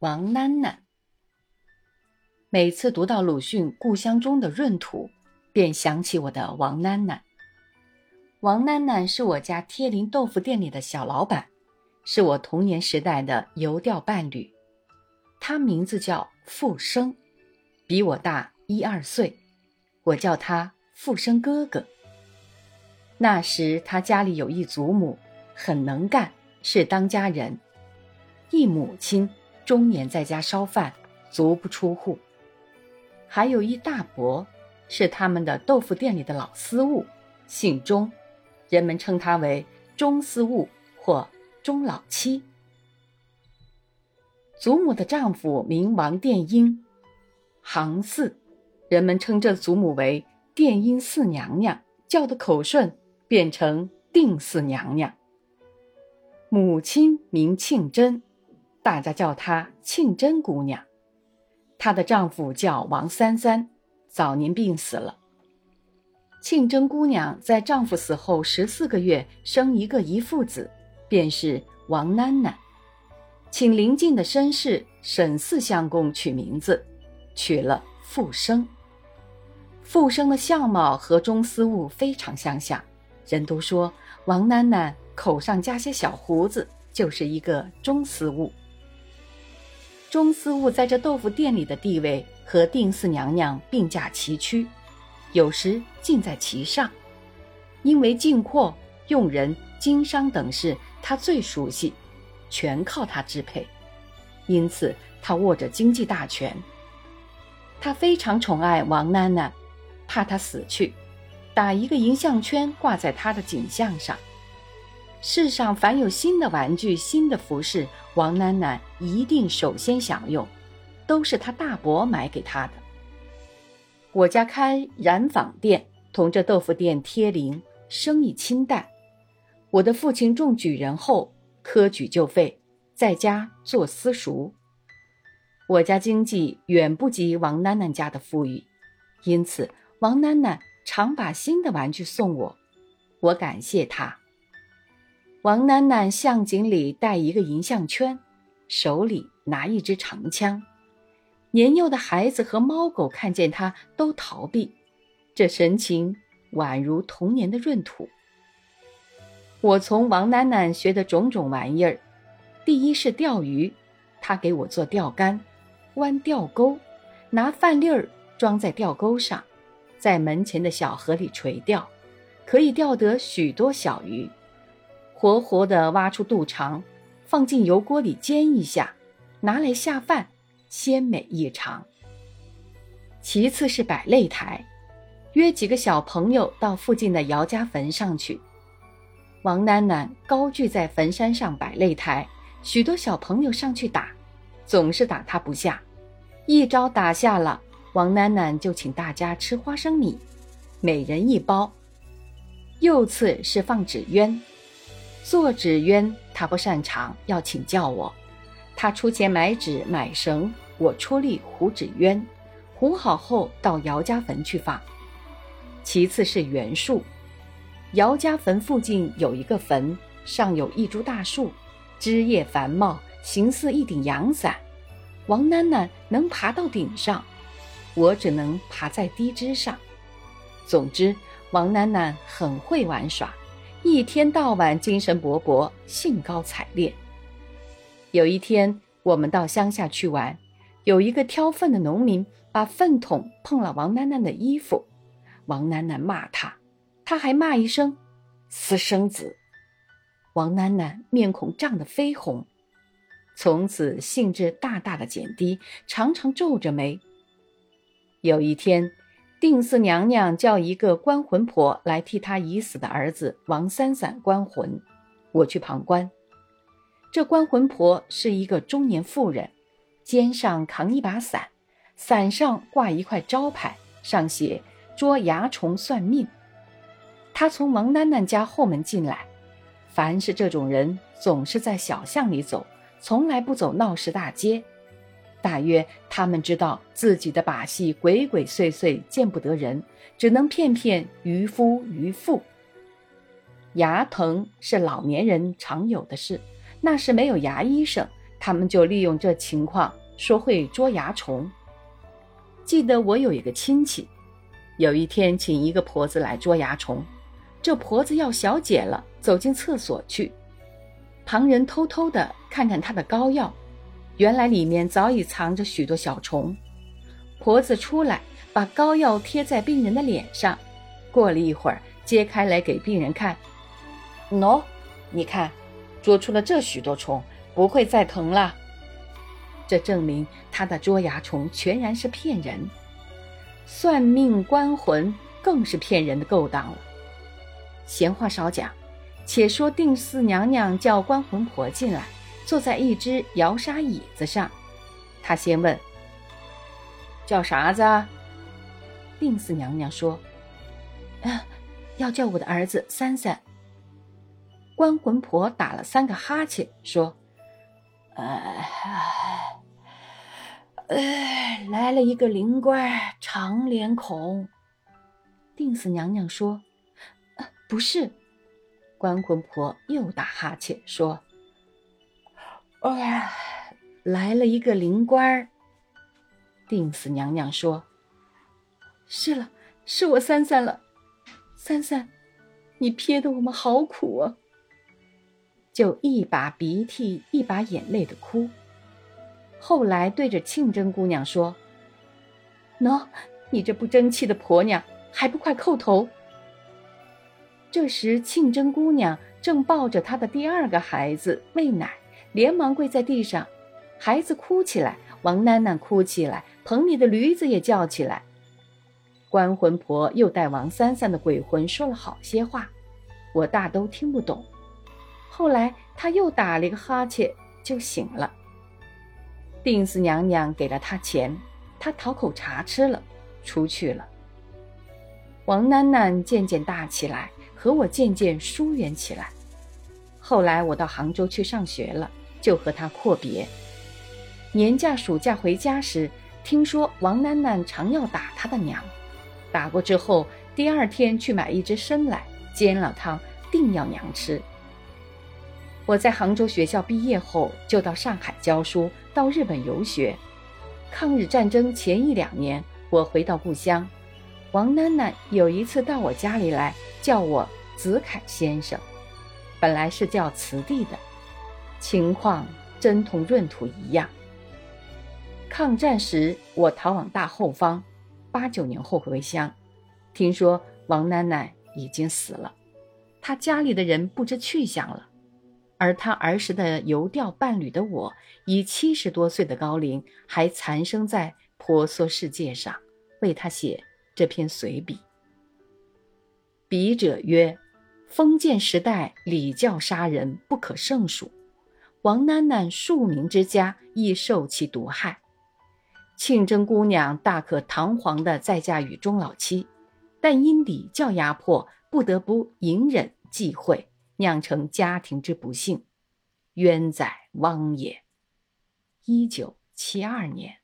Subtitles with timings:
[0.00, 0.74] 王囡囡。
[2.50, 5.06] 每次读到鲁迅《故乡中的闰土》，
[5.54, 7.20] 便想起我的王囡囡。
[8.40, 11.46] 王囡囡是我家贴邻豆腐店里的小老板，
[12.04, 14.52] 是我童年时代的游钓伴侣。
[15.40, 17.16] 他名字叫富生，
[17.86, 19.34] 比我大一二岁，
[20.02, 21.86] 我叫他富生哥哥。
[23.16, 25.18] 那时他家里有一祖母，
[25.54, 26.32] 很能干，
[26.62, 27.54] 是当家人；
[28.50, 29.30] 一母亲
[29.66, 30.94] 终年在家烧饭，
[31.30, 32.18] 足不出户。
[33.26, 34.46] 还有一大伯，
[34.88, 37.04] 是他们的豆腐店里的老司务，
[37.48, 38.10] 姓钟，
[38.68, 39.66] 人们称他为
[39.96, 40.68] 钟司务
[41.00, 41.28] 或
[41.64, 42.42] 钟老七。
[44.58, 46.84] 祖母的丈夫名王殿英，
[47.60, 48.38] 行四，
[48.88, 55.12] 人们称这祖母为殿英四娘娘，叫的口顺，变成定四娘娘。
[56.48, 58.22] 母亲名庆珍，
[58.86, 60.80] 大家叫她庆珍姑娘。
[61.76, 63.68] 她的丈夫叫王三三，
[64.08, 65.16] 早年病死了。
[66.40, 70.70] 庆珍姑娘在丈夫死后十四个月生一个遗腹子，
[71.08, 72.54] 便是王囡囡，
[73.50, 76.80] 请邻近的绅士沈四相公取名字，
[77.34, 78.64] 取了富生。
[79.82, 82.80] 富生的相貌和钟思务非常相像，
[83.26, 83.92] 人都说
[84.26, 88.52] 王囡囡口上加些小胡子，就是一个钟思务。
[90.10, 94.66] 钟思务在这豆腐店里的地位和定四娘娘并驾齐驱，
[95.32, 96.90] 有时尽在其上。
[97.82, 98.74] 因为进货、
[99.08, 101.92] 用人、经商等事，他最熟悉，
[102.50, 103.66] 全靠他支配，
[104.46, 106.56] 因此他握着经济大权。
[107.80, 109.50] 他非常宠爱王囡囡，
[110.08, 110.94] 怕她死去，
[111.52, 114.16] 打一个银项圈挂在她的颈项上。
[115.20, 120.46] 世上凡有新的玩具、新的服饰，王囡囡一定首先享用，
[121.06, 122.72] 都是他大伯买给他的。
[124.12, 128.86] 我家开染坊店，同这豆腐店贴邻，生意清淡。
[129.70, 132.58] 我的父亲中举人后，科举就废，
[132.94, 134.54] 在家做私塾。
[135.68, 138.64] 我家经济远不及王囡囡家的富裕，
[139.24, 139.68] 因此
[139.98, 142.56] 王囡囡常把新的玩具送我，
[143.20, 144.16] 我感谢她。
[145.42, 148.18] 王囡囡项颈里戴一个银项圈，
[148.68, 150.62] 手里拿一支长枪。
[151.50, 154.72] 年幼的孩子和猫狗看见他都逃避，
[155.34, 156.16] 这神情
[156.52, 158.08] 宛如童年的闰土。
[159.62, 161.98] 我从王囡囡学的种种玩意儿，
[162.64, 163.72] 第一是钓鱼，
[164.20, 165.40] 他给我做钓竿，
[165.94, 166.78] 弯钓钩，
[167.30, 169.42] 拿饭粒儿装在钓钩上，
[169.98, 171.88] 在门前的小河里垂钓，
[172.44, 174.28] 可以钓得许多小鱼。
[175.14, 176.82] 活活的挖出肚肠，
[177.26, 178.94] 放进油锅里煎一下，
[179.40, 180.28] 拿来下饭，
[180.68, 181.84] 鲜美异常。
[183.20, 184.64] 其次是摆擂台，
[185.32, 188.40] 约几个小朋友到附近的姚家坟上去。
[189.42, 192.26] 王囡囡高踞在坟山上摆擂台，
[192.62, 194.08] 许多小朋友上去打，
[194.64, 195.82] 总是打他不下。
[196.46, 197.60] 一招打下了，
[197.92, 200.16] 王囡囡就请大家吃花生米，
[200.80, 201.72] 每人一包。
[202.78, 204.40] 又次是放纸鸢。
[205.24, 208.12] 做纸鸢，他不擅长，要请教我。
[208.76, 212.22] 他出钱买纸买绳，我出力糊纸鸢。
[212.74, 214.78] 糊好后到姚家坟去放。
[215.82, 217.02] 其次是袁树，
[217.92, 221.50] 姚家坟附近有一个坟，上有一株大树，
[221.98, 224.54] 枝叶繁茂，形似一顶阳伞。
[225.28, 227.24] 王囡囡能爬到顶上，
[227.94, 229.74] 我只能爬在低枝上。
[230.66, 231.16] 总之，
[231.52, 233.32] 王囡囡很会玩耍。
[233.82, 236.92] 一天到晚精神勃勃，兴高采烈。
[238.10, 240.36] 有一天，我们到乡下去玩，
[240.84, 244.86] 有一个挑粪的农民把粪桶碰了王囡囡的衣服，
[245.46, 246.56] 王囡囡骂他，
[247.04, 247.96] 他还骂一声
[248.48, 249.36] “私生子”。
[250.34, 252.44] 王囡囡面孔涨得绯红，
[253.36, 256.98] 从此兴致大大的减低，常常皱着眉。
[258.20, 258.90] 有一天。
[259.48, 264.80] 定四娘娘叫一个关魂婆来替她已死的儿子王三三关魂，
[265.30, 266.10] 我去旁观。
[267.12, 269.48] 这关魂婆是一个中年妇人，
[270.02, 271.46] 肩上扛一把伞，
[271.94, 274.60] 伞上挂一块招牌，上写
[274.98, 276.26] “捉蚜虫算命”。
[277.32, 279.26] 她从王囡囡家后门进来，
[279.88, 282.66] 凡是这种人，总是在小巷里走，
[282.98, 284.64] 从来不走闹市大街。
[285.46, 289.80] 大约他们知道自己的把戏鬼鬼祟祟，见不得人，
[290.18, 292.42] 只能骗骗渔夫渔妇。
[293.74, 296.40] 牙疼是老年人常有的事，
[296.80, 298.04] 那时没有牙医生，
[298.40, 301.48] 他们就利用这情况说会捉蚜虫。
[302.64, 304.08] 记得我有一个亲戚，
[304.78, 307.04] 有一天请一个婆子来捉蚜虫，
[307.62, 310.32] 这婆子要小姐了，走进厕所去，
[311.24, 313.54] 旁人偷偷的看看她的膏药，
[314.16, 316.56] 原来里面早已藏着许多小虫。
[317.38, 318.20] 婆子出来，
[318.52, 320.58] 把膏药贴在病人的脸上，
[321.12, 323.36] 过了一会儿，揭开来给病人看，
[324.30, 324.62] 喏，
[325.10, 325.50] 你看，
[326.02, 327.22] 捉出了这许多虫。
[327.54, 328.54] 不会再疼了。
[329.66, 332.68] 这证明他的捉牙虫全然是骗人，
[333.64, 336.76] 算命关魂更是骗人的勾当了。
[337.86, 338.70] 闲话少讲，
[339.24, 342.02] 且说定四娘娘叫关魂婆进来，
[342.46, 344.50] 坐在一只摇沙椅子上。
[345.22, 345.78] 他先问
[347.26, 347.82] ：“叫啥子？”
[349.20, 350.18] 定四娘娘说：“，
[351.98, 353.38] 要叫我的儿子三三。”
[354.76, 357.16] 关魂婆打了三个哈欠，说。
[358.14, 358.68] 哎，
[360.88, 364.48] 哎，来了一个灵官，长脸孔。
[365.56, 366.62] 定死娘娘说
[367.68, 368.12] ：“不是。”
[368.98, 371.18] 关魂婆又打哈欠说
[372.90, 373.30] ：“哎，
[374.02, 375.48] 来了一个灵官。”
[376.68, 377.84] 定死娘娘说
[379.06, 379.50] ：“是了，
[379.84, 380.80] 是我三三了。
[381.54, 382.08] 三三，
[382.78, 384.36] 你撇得我们好苦啊。”
[385.72, 388.48] 就一把鼻涕一把眼泪的哭。
[389.60, 391.54] 后来对着庆真姑娘说
[392.80, 393.06] ：“喏，
[393.50, 396.08] 你这不争气的婆娘，还不快叩头！”
[397.70, 401.92] 这时庆真姑娘正抱着她的第二个孩子喂奶，
[402.36, 403.46] 连忙跪在地上。
[403.98, 408.22] 孩子哭起来，王囡囡哭起来，棚里的驴子也叫起来。
[409.30, 412.68] 关魂婆又带王三三的鬼魂说了好些话，
[413.32, 414.44] 我大都听不懂。
[415.30, 418.30] 后来他又打了一个哈欠，就醒了。
[419.64, 421.34] 定四娘娘给了他钱，
[421.80, 423.02] 他讨口茶吃了，
[423.46, 424.06] 出去了。
[425.46, 429.30] 王囡囡渐渐大起来，和我渐渐疏远起来。
[430.20, 432.10] 后来我到杭州去上学了，
[432.40, 433.46] 就和他阔别。
[434.52, 436.10] 年假暑假回家时，
[436.42, 438.82] 听说王囡囡常要打他的娘，
[439.52, 442.24] 打过之后，第二天去买一只参来
[442.54, 443.18] 煎了汤，
[443.50, 444.40] 定要娘吃。
[445.84, 450.16] 我在杭州学校毕业后，就到上海教书，到日本游学。
[450.90, 453.86] 抗日战争前一两年，我回到故乡，
[454.52, 457.46] 王囡囡有一次到我家里来，叫我
[457.76, 458.80] 子凯先生，
[459.60, 460.98] 本来是叫慈弟的，
[461.80, 462.46] 情况
[462.80, 464.08] 真同闰土一样。
[465.48, 467.82] 抗战时，我逃往大后方，
[468.30, 469.54] 八九年后回乡，
[470.12, 472.52] 听说王奶奶已经死了，
[473.20, 475.08] 他家里的人不知去向了。
[475.78, 478.12] 而他儿时的游钓伴侣的我，
[478.46, 482.74] 以七十多岁的高龄，还残生在婆娑世界上，
[483.20, 483.82] 为他写
[484.14, 484.98] 这篇随笔。
[486.66, 487.58] 笔者曰：
[488.08, 491.30] 封建时代礼教杀人不可胜数，
[492.06, 495.18] 王囡囡庶民之家亦受其毒害。
[496.16, 499.66] 庆贞姑娘大可堂皇地再嫁与钟老七，
[500.20, 503.88] 但因礼教压迫，不得不隐忍忌讳。
[504.18, 505.84] 酿成家庭之不幸，
[506.54, 508.04] 冤在汪也。
[509.04, 510.58] 一九七二年。